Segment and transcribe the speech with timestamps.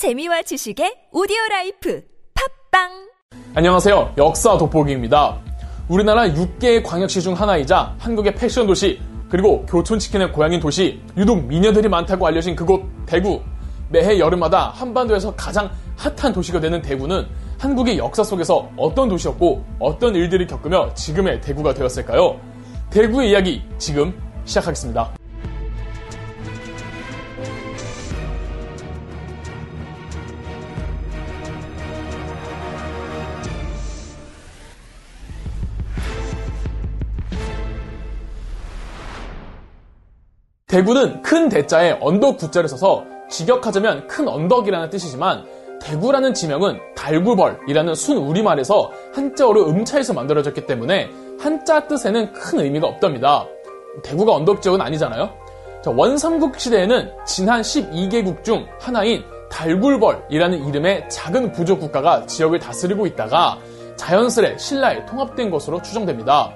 [0.00, 2.02] 재미와 지식의 오디오 life
[2.70, 2.88] 팟빵
[3.54, 4.14] 안녕하세요.
[4.16, 5.38] 역사 돋보기입니다.
[5.90, 12.26] 우리나라 6개의 광역시 중 하나이자 한국의 패션 도시, 그리고 교촌치킨의 고향인 도시, 유독 미녀들이 많다고
[12.26, 13.42] 알려진 그곳 대구.
[13.90, 17.26] 매해 여름마다 한반도에서 가장 핫한 도시가 되는 대구는
[17.58, 22.40] 한국의 역사 속에서 어떤 도시였고 어떤 일들이 겪으며 지금의 대구가 되었을까요?
[22.88, 25.19] 대구의 이야기 지금 시작하겠습니다.
[40.70, 45.44] 대구는 큰 대자에 언덕 구자를 써서 직역하자면 큰 언덕이라는 뜻이지만
[45.82, 53.46] 대구라는 지명은 달구벌이라는 순 우리말에서 한자어로 음차해서 만들어졌기 때문에 한자 뜻에는 큰 의미가 없답니다.
[54.04, 55.30] 대구가 언덕 지역은 아니잖아요.
[55.84, 63.58] 원삼국 시대에는 진한 12개국 중 하나인 달굴벌이라는 이름의 작은 부족 국가가 지역을 다스리고 있다가
[63.96, 66.52] 자연스레 신라에 통합된 것으로 추정됩니다.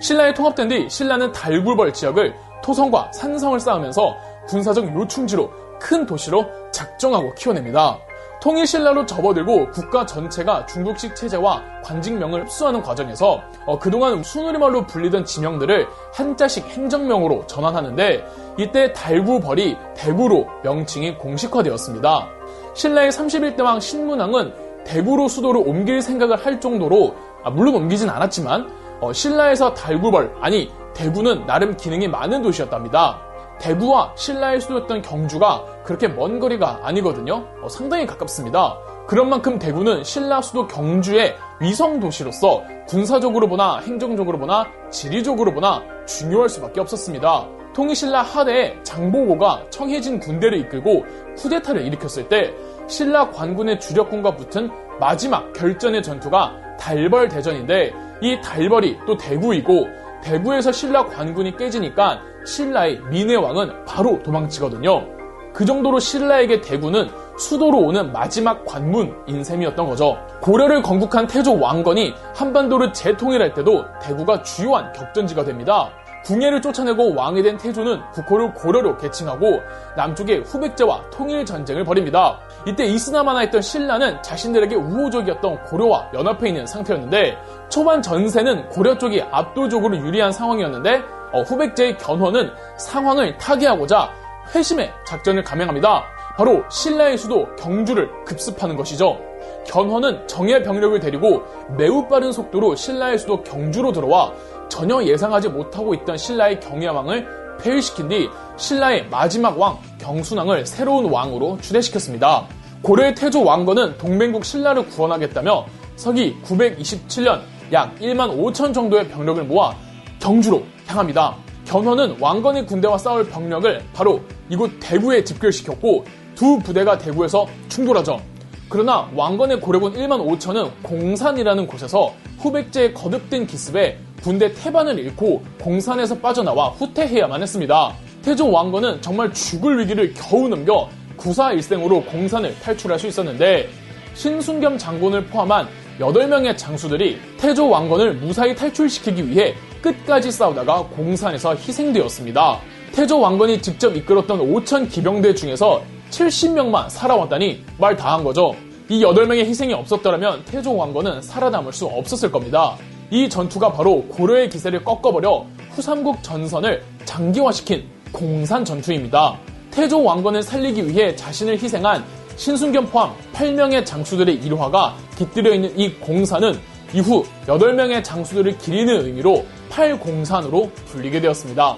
[0.00, 7.98] 신라에 통합된 뒤 신라는 달굴벌 지역을 토성과 산성을 쌓으면서 군사적 요충지로 큰 도시로 작정하고 키워냅니다.
[8.40, 16.66] 통일신라로 접어들고 국가 전체가 중국식 체제와 관직명을 흡수하는 과정에서 어, 그동안 순우리말로 불리던 지명들을 한자식
[16.68, 18.24] 행정명으로 전환하는데
[18.58, 22.28] 이때 달구벌이 대구로 명칭이 공식화되었습니다.
[22.74, 28.68] 신라의 31대 왕 신문왕은 대구로 수도를 옮길 생각을 할 정도로 아, 물론 옮기진 않았지만
[29.00, 33.20] 어, 신라에서 달구벌 아니 대구는 나름 기능이 많은 도시였답니다.
[33.60, 37.46] 대구와 신라의 수도였던 경주가 그렇게 먼 거리가 아니거든요.
[37.62, 38.78] 어, 상당히 가깝습니다.
[39.06, 46.48] 그런 만큼 대구는 신라 수도 경주의 위성 도시로서 군사적으로 보나 행정적으로 보나 지리적으로 보나 중요할
[46.48, 47.46] 수밖에 없었습니다.
[47.74, 52.52] 통일신라 하대에 장보고가 청해진 군대를 이끌고 쿠데타를 일으켰을 때
[52.86, 59.88] 신라 관군의 주력군과 붙은 마지막 결전의 전투가 달벌 대전인데 이 달벌이 또 대구이고
[60.22, 65.06] 대구에서 신라 관군이 깨지니까 신라의 민해왕은 바로 도망치거든요.
[65.52, 67.08] 그 정도로 신라에게 대구는
[67.38, 70.18] 수도로 오는 마지막 관문 인 셈이었던 거죠.
[70.40, 75.90] 고려를 건국한 태조 왕건이 한반도를 재통일할 때도 대구가 주요한 격전지가 됩니다.
[76.28, 79.62] 궁예를 쫓아내고 왕이 된 태조는 국호를 고려로 개칭하고
[79.96, 82.38] 남쪽에 후백제와 통일 전쟁을 벌입니다.
[82.66, 87.38] 이때 이스나마나 했던 신라는 자신들에게 우호적이었던 고려와 연합해 있는 상태였는데
[87.70, 91.02] 초반 전세는 고려 쪽이 압도적으로 유리한 상황이었는데
[91.32, 94.10] 어, 후백제의 견훤은 상황을 타개하고자
[94.54, 96.04] 회심의 작전을 감행합니다.
[96.36, 99.18] 바로 신라의 수도 경주를 급습하는 것이죠.
[99.66, 101.42] 견훤은 정예 병력을 데리고
[101.76, 104.32] 매우 빠른 속도로 신라의 수도 경주로 들어와
[104.68, 112.46] 전혀 예상하지 못하고 있던 신라의 경야왕을 폐위시킨 뒤 신라의 마지막 왕 경순왕을 새로운 왕으로 추대시켰습니다.
[112.82, 117.40] 고려의 태조 왕건은 동맹국 신라를 구원하겠다며 서기 927년
[117.72, 119.74] 약 1만 5천 정도의 병력을 모아
[120.20, 121.34] 경주로 향합니다.
[121.66, 126.04] 견훤은 왕건의 군대와 싸울 병력을 바로 이곳 대구에 집결시켰고
[126.34, 128.20] 두 부대가 대구에서 충돌하죠.
[128.68, 136.70] 그러나 왕건의 고려군 1만 5천은 공산이라는 곳에서 후백제의 거듭된 기습에 군대 태반을 잃고 공산에서 빠져나와
[136.70, 137.94] 후퇴해야만 했습니다.
[138.22, 143.68] 태조 왕건은 정말 죽을 위기를 겨우 넘겨 구사일생으로 공산을 탈출할 수 있었는데
[144.14, 145.68] 신순겸 장군을 포함한
[146.00, 152.58] 8명의 장수들이 태조 왕건을 무사히 탈출시키기 위해 끝까지 싸우다가 공산에서 희생되었습니다.
[152.92, 158.54] 태조 왕건이 직접 이끌었던 5천 기병대 중에서 70명만 살아왔다니 말 다 한 거죠.
[158.88, 162.76] 이 8명의 희생이 없었더라면 태조 왕건은 살아남을 수 없었을 겁니다.
[163.10, 169.38] 이 전투가 바로 고려의 기세를 꺾어버려 후삼국 전선을 장기화시킨 공산 전투입니다.
[169.70, 172.04] 태조 왕건을 살리기 위해 자신을 희생한
[172.36, 176.58] 신순겸 포함 8명의 장수들의 일화가 깃들여 있는 이 공산은
[176.94, 181.76] 이후 8명의 장수들을 기리는 의미로 팔공산으로 불리게 되었습니다.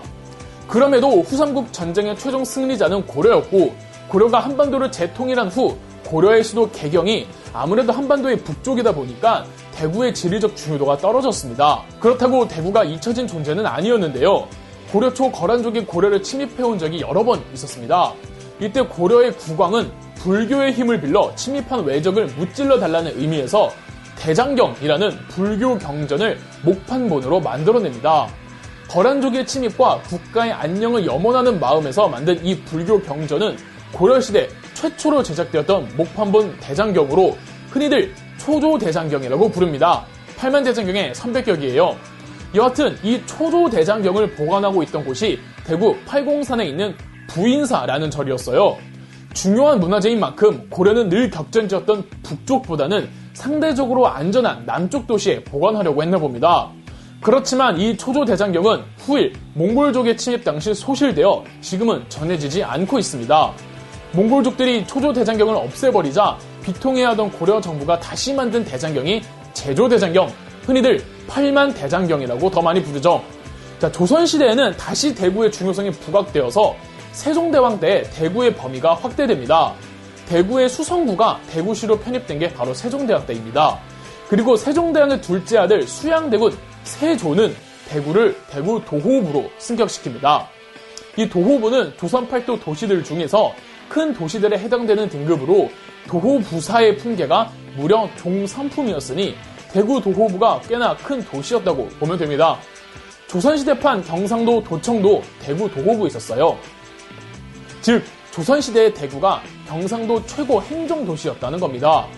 [0.69, 3.75] 그럼에도 후삼국 전쟁의 최종 승리자는 고려였고
[4.09, 5.77] 고려가 한반도를 재통일한 후
[6.07, 9.45] 고려의 수도 개경이 아무래도 한반도의 북쪽이다 보니까
[9.81, 11.83] 대구의 지리적 중요도가 떨어졌습니다.
[12.01, 14.47] 그렇다고 대구가 잊혀진 존재는 아니었는데요.
[14.93, 18.13] 고려 초 거란족이 고려를 침입해온 적이 여러 번 있었습니다.
[18.61, 23.71] 이때 고려의 국왕은 불교의 힘을 빌려 침입한 외적을 무찔러 달라는 의미에서
[24.19, 28.29] 대장경이라는 불교 경전을 목판본으로 만들어냅니다.
[28.91, 33.57] 거란족의 침입과 국가의 안녕을 염원하는 마음에서 만든 이 불교 경전은
[33.93, 37.39] 고려시대 최초로 제작되었던 목판본 대장경으로
[37.71, 40.05] 흔히들 초조대장경이라고 부릅니다.
[40.37, 41.95] 8만 대장경의 300격이에요.
[42.55, 46.95] 여하튼 이 초조대장경을 보관하고 있던 곳이 대구 팔공산에 있는
[47.29, 48.77] 부인사라는 절이었어요.
[49.33, 56.71] 중요한 문화재인 만큼 고려는 늘 격전지였던 북쪽보다는 상대적으로 안전한 남쪽 도시에 보관하려고 했나 봅니다.
[57.21, 63.53] 그렇지만 이 초조 대장경은 후일 몽골족의 침입 당시 소실되어 지금은 전해지지 않고 있습니다.
[64.13, 69.23] 몽골족들이 초조 대장경을 없애버리자 비통해하던 고려 정부가 다시 만든 대장경이
[69.53, 70.33] 제조 대장경,
[70.65, 73.23] 흔히들 8만 대장경이라고 더 많이 부르죠.
[73.79, 76.77] 자, 조선시대에는 다시 대구의 중요성이 부각되어서
[77.13, 79.75] 세종대왕 때 대구의 범위가 확대됩니다.
[80.29, 83.81] 대구의 수성구가 대구시로 편입된 게 바로 세종대왕 때입니다.
[84.29, 87.55] 그리고 세종대왕의 둘째 아들 수양대군 세조는
[87.89, 90.47] 대구를 대구 도호부로 승격시킵니다.
[91.17, 93.53] 이 도호부는 조선 팔도 도시들 중에서
[93.89, 95.71] 큰 도시들에 해당되는 등급으로
[96.11, 99.37] 도호부사의 풍계가 무려 종삼품이었으니
[99.73, 102.59] 대구 도호부가 꽤나 큰 도시였다고 보면 됩니다.
[103.29, 106.59] 조선시대판 경상도 도청도 대구 도호부에 있었어요.
[107.81, 108.03] 즉,
[108.33, 112.09] 조선시대의 대구가 경상도 최고 행정도시였다는 겁니다.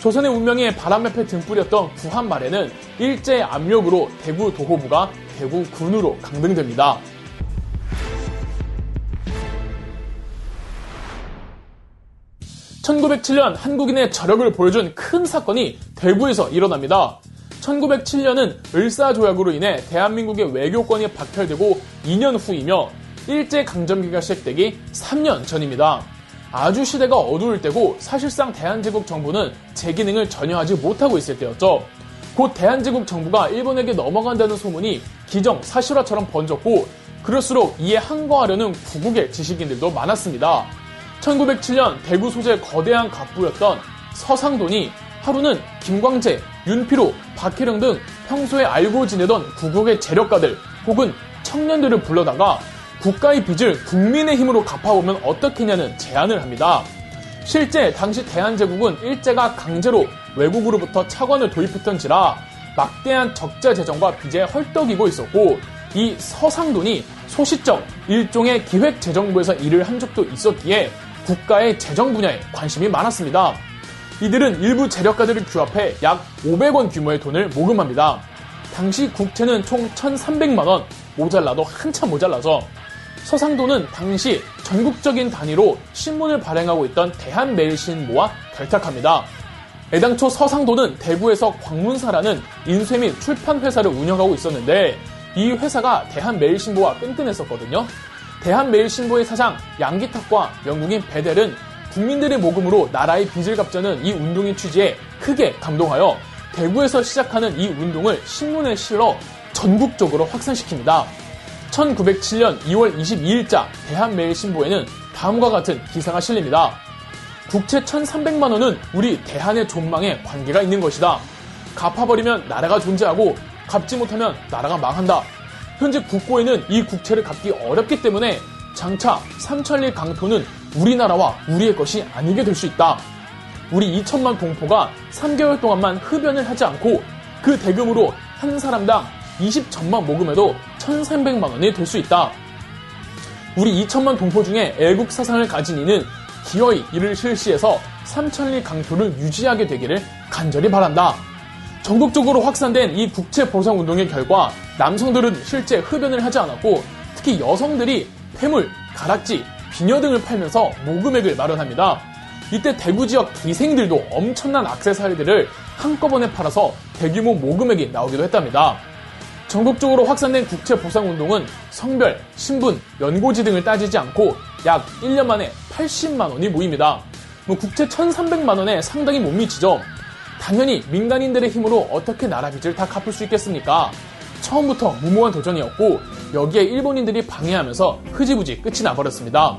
[0.00, 6.98] 조선의 운명에 바람옆에 등불이었던 구한 말에는 일제 압력으로 대구 도호부가 대구 군으로 강등됩니다.
[12.86, 17.18] 1907년 한국인의 저력을 보여준 큰 사건이 대구에서 일어납니다.
[17.60, 22.90] 1907년은 을사조약으로 인해 대한민국의 외교권이 박탈되고 2년 후이며
[23.26, 26.04] 일제강점기가 시작되기 3년 전입니다.
[26.52, 31.84] 아주 시대가 어두울 때고 사실상 대한제국 정부는 제 기능을 전혀 하지 못하고 있을 때였죠.
[32.36, 36.86] 곧 대한제국 정부가 일본에게 넘어간다는 소문이 기정 사실화처럼 번졌고
[37.24, 40.85] 그럴수록 이에 항거하려는 구국의 지식인들도 많았습니다.
[41.26, 43.80] 1907년 대구 소재 거대한 갑부였던
[44.14, 44.90] 서상돈이
[45.22, 50.56] 하루는 김광재, 윤피로, 박혜령 등 평소에 알고 지내던 구국의 재력가들
[50.86, 51.12] 혹은
[51.42, 52.60] 청년들을 불러다가
[53.00, 56.84] 국가의 빚을 국민의 힘으로 갚아보면 어떻겠냐는 제안을 합니다.
[57.44, 60.06] 실제 당시 대한제국은 일제가 강제로
[60.36, 62.36] 외국으로부터 차관을 도입했던지라
[62.76, 65.58] 막대한 적자 재정과 빚에 헐떡이고 있었고
[65.94, 70.90] 이 서상돈이 소시적 일종의 기획재정부에서 일을 한 적도 있었기에
[71.26, 73.54] 국가의 재정 분야에 관심이 많았습니다.
[74.20, 78.20] 이들은 일부 재력가들을 규합해 약 500원 규모의 돈을 모금합니다.
[78.74, 80.84] 당시 국채는 총 1,300만원,
[81.16, 82.60] 모자라도 한참 모자라서
[83.24, 89.24] 서상도는 당시 전국적인 단위로 신문을 발행하고 있던 대한매일신모와 결탁합니다.
[89.92, 94.98] 애당초 서상도는 대구에서 광문사라는 인쇄 및 출판 회사를 운영하고 있었는데
[95.36, 97.86] 이 회사가 대한매일신보와 끈끈했었거든요.
[98.46, 101.52] 대한매일신보의 사장 양기탁과 영국인 베델은
[101.90, 106.16] 국민들의 모금으로 나라의 빚을 갚자는 이 운동의 취지에 크게 감동하여
[106.52, 109.18] 대구에서 시작하는 이 운동을 신문에 실어
[109.52, 111.04] 전국적으로 확산시킵니다.
[111.72, 116.72] 1907년 2월 22일자 대한매일신보에는 다음과 같은 기사가 실립니다.
[117.50, 121.18] 국채 1,300만 원은 우리 대한의 존망에 관계가 있는 것이다.
[121.74, 123.34] 갚아버리면 나라가 존재하고
[123.66, 125.35] 갚지 못하면 나라가 망한다.
[125.78, 128.38] 현재 국고에는 이 국채를 갚기 어렵기 때문에
[128.74, 130.44] 장차 삼천리 강토는
[130.76, 132.98] 우리나라와 우리의 것이 아니게 될 수 있다.
[133.72, 137.02] 우리 2천만 동포가 3개월 동안만 흡연을 하지 않고
[137.42, 139.04] 그 대금으로 한 사람당
[139.38, 142.30] 20천만 모금해도 1,300만 원이 될 수 있다.
[143.56, 146.04] 우리 2천만 동포 중에 애국 사상을 가진 이는
[146.46, 151.14] 기어이 이를 실시해서 삼천리 강토를 유지하게 되기를 간절히 바란다.
[151.82, 156.82] 전국적으로 확산된 이 국채 보상 운동의 결과 남성들은 실제 흡연을 하지 않았고
[157.14, 162.00] 특히 여성들이 폐물, 가락지, 비녀 등을 팔면서 모금액을 마련합니다.
[162.52, 168.76] 이때 대구 지역 기생들도 엄청난 악세사리들을 한꺼번에 팔아서 대규모 모금액이 나오기도 했답니다.
[169.48, 176.30] 전국적으로 확산된 국채 보상 운동은 성별, 신분, 연고지 등을 따지지 않고 약 1년 만에 80만
[176.30, 177.00] 원이 모입니다.
[177.46, 179.80] 뭐 국채 1,300만 원에 상당히 못 미치죠.
[180.40, 183.90] 당연히 민간인들의 힘으로 어떻게 나라 빚을 다 갚을 수 있겠습니까?
[184.50, 185.98] 처음부터 무모한 도전이었고
[186.32, 189.58] 여기에 일본인들이 방해하면서 흐지부지 끝이 나버렸습니다.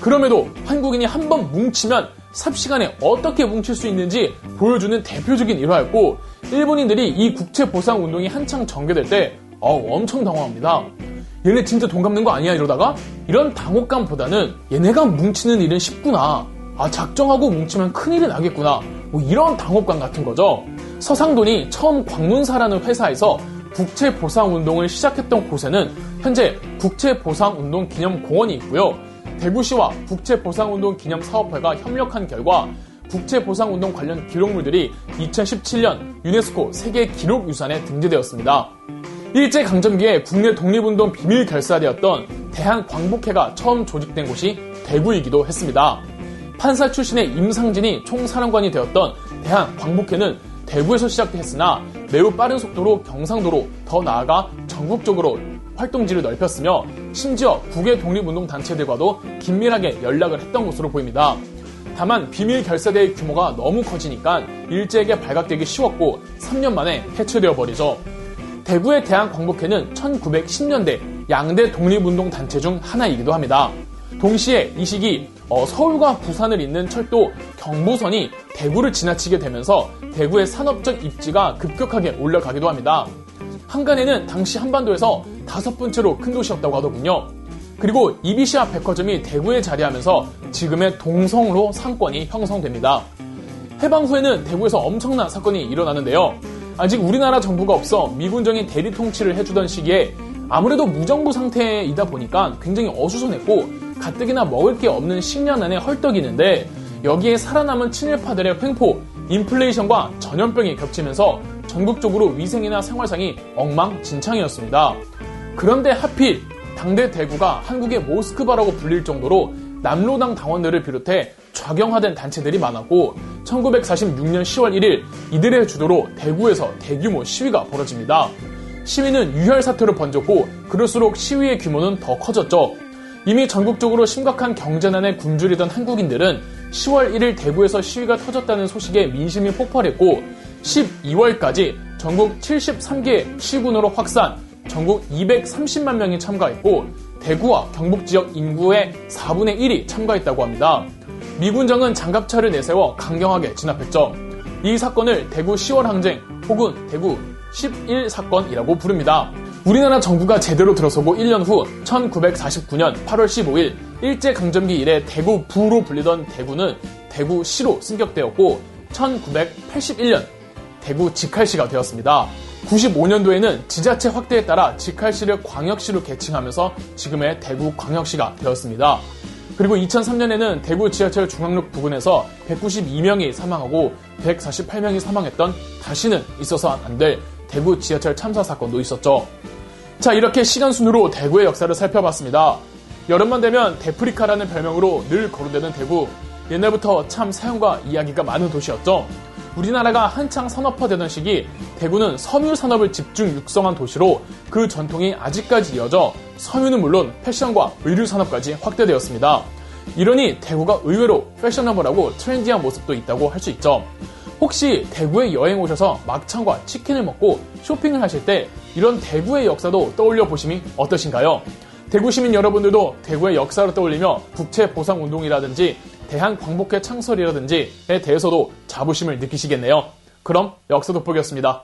[0.00, 6.18] 그럼에도 한국인이 한 번 뭉치면 삽시간에 어떻게 뭉칠 수 있는지 보여주는 대표적인 일화였고
[6.50, 10.82] 일본인들이 이 국채 보상 운동이 한창 전개될 때 어, 엄청 당황합니다.
[11.46, 12.96] 얘네 진짜 돈 갚는 거 아니야 이러다가
[13.28, 16.46] 이런 당혹감보다는 얘네가 뭉치는 일은 쉽구나.
[16.76, 18.80] 아 작정하고 뭉치면 큰일이 나겠구나.
[19.12, 20.64] 뭐 이런 당혹감 같은 거죠.
[20.98, 23.38] 서상돈이 처음 광문사라는 회사에서
[23.74, 25.90] 국채 보상 운동을 시작했던 곳에는
[26.20, 28.96] 현재 국채 보상 운동 기념 공원이 있고요.
[29.40, 32.68] 대구시와 국채 보상 운동 기념 사업회가 협력한 결과
[33.10, 38.70] 국채 보상 운동 관련 기록물들이 2017년 유네스코 세계 기록 유산에 등재되었습니다.
[39.34, 46.00] 일제 강점기에 국내 독립운동 비밀 결사되었던 대한 광복회가 처음 조직된 곳이 대구이기도 했습니다.
[46.56, 54.50] 판사 출신의 임상진이 총사령관이 되었던 대한 광복회는 대구에서 시작했으나 매우 빠른 속도로 경상도로 더 나아가
[54.66, 55.38] 전국적으로
[55.76, 61.36] 활동지를 넓혔으며 심지어 북의 독립운동 단체들과도 긴밀하게 연락을 했던 것으로 보입니다.
[61.96, 67.98] 다만 비밀 결사대의 규모가 너무 커지니까 일제에게 발각되기 쉬웠고 3년 만에 해체되어 버리죠.
[68.64, 73.70] 대구의 대한 광복회는 1910년대 양대 독립운동 단체 중 하나이기도 합니다.
[74.20, 81.54] 동시에 이 시기 어, 서울과 부산을 잇는 철도 경부선이 대구를 지나치게 되면서 대구의 산업적 입지가
[81.54, 83.06] 급격하게 올라가기도 합니다.
[83.66, 87.28] 한간에는 당시 한반도에서 다섯 번째로 큰 도시였다고 하더군요.
[87.78, 93.02] 그리고 이비시아 백화점이 대구에 자리하면서 지금의 동성로 상권이 형성됩니다.
[93.82, 96.34] 해방 후에는 대구에서 엄청난 사건이 일어나는데요.
[96.78, 100.14] 아직 우리나라 정부가 없어 미군정이 대리 통치를 해주던 시기에
[100.48, 106.68] 아무래도 무정부 상태이다 보니까 굉장히 어수선했고 가뜩이나 먹을 게 없는 식량 안에 헐떡이는데
[107.04, 114.94] 여기에 살아남은 친일파들의 횡포, 인플레이션과 전염병이 겹치면서 전국적으로 위생이나 생활상이 엉망진창이었습니다.
[115.56, 116.42] 그런데 하필
[116.76, 125.02] 당대 대구가 한국의 모스크바라고 불릴 정도로 남로당 당원들을 비롯해 좌경화된 단체들이 많았고 1946년 10월 1일
[125.30, 128.28] 이들의 주도로 대구에서 대규모 시위가 벌어집니다.
[128.84, 132.74] 시위는 유혈 사태로 번졌고 그럴수록 시위의 규모는 더 커졌죠.
[133.26, 140.22] 이미 전국적으로 심각한 경제난에 굶주리던 한국인들은 10월 1일 대구에서 시위가 터졌다는 소식에 민심이 폭발했고
[140.62, 144.36] 12월까지 전국 73개 시군으로 확산,
[144.68, 146.84] 전국 230만 명이 참가했고
[147.20, 150.84] 대구와 경북 지역 인구의 4분의 1이 참가했다고 합니다.
[151.40, 154.14] 미군정은 장갑차를 내세워 강경하게 진압했죠.
[154.62, 157.16] 이 사건을 대구 10월 항쟁 혹은 대구
[157.54, 159.32] 11 사건이라고 부릅니다.
[159.64, 166.76] 우리나라 정부가 제대로 들어서고 1년 후 1949년 8월 15일 일제강점기 이래 대구 부로 불리던 대구는
[167.08, 168.60] 대구시로 승격되었고
[168.92, 170.26] 1981년
[170.82, 172.28] 대구 직할시가 되었습니다.
[172.66, 179.00] 95년도에는 지자체 확대에 따라 직할시를 광역시로 개칭하면서 지금의 대구 광역시가 되었습니다.
[179.56, 183.94] 그리고 2003년에는 대구 지하철 중앙역 부근에서 192명이 사망하고
[184.24, 187.18] 148명이 사망했던 다시는 있어서 안 될
[187.54, 189.26] 대구 지하철 참사 사건도 있었죠.
[190.04, 192.58] 자, 이렇게 시간 순으로 대구의 역사를 살펴봤습니다.
[193.08, 196.06] 여름만 되면 데프리카라는 별명으로 늘 거론되는 대구.
[196.50, 199.06] 옛날부터 참 사연과 이야기가 많은 도시였죠.
[199.56, 201.46] 우리나라가 한창 산업화되던 시기
[201.78, 204.20] 대구는 섬유 산업을 집중 육성한 도시로
[204.50, 209.42] 그 전통이 아직까지 이어져 섬유는 물론 패션과 의류 산업까지 확대되었습니다.
[209.96, 213.82] 이러니 대구가 의외로 패셔너블하고 트렌디한 모습도 있다고 할 수 있죠.
[214.40, 220.60] 혹시 대구에 여행 오셔서 막창과 치킨을 먹고 쇼핑을 하실 때 이런 대구의 역사도 떠올려 보심이
[220.76, 221.42] 어떠신가요?
[221.90, 225.76] 대구 시민 여러분들도 대구의 역사를 떠올리며 국채 보상 운동이라든지
[226.08, 229.84] 대한 광복회 창설이라든지에 대해서도 자부심을 느끼시겠네요.
[230.22, 231.62] 그럼 역사 돋보기였습니다.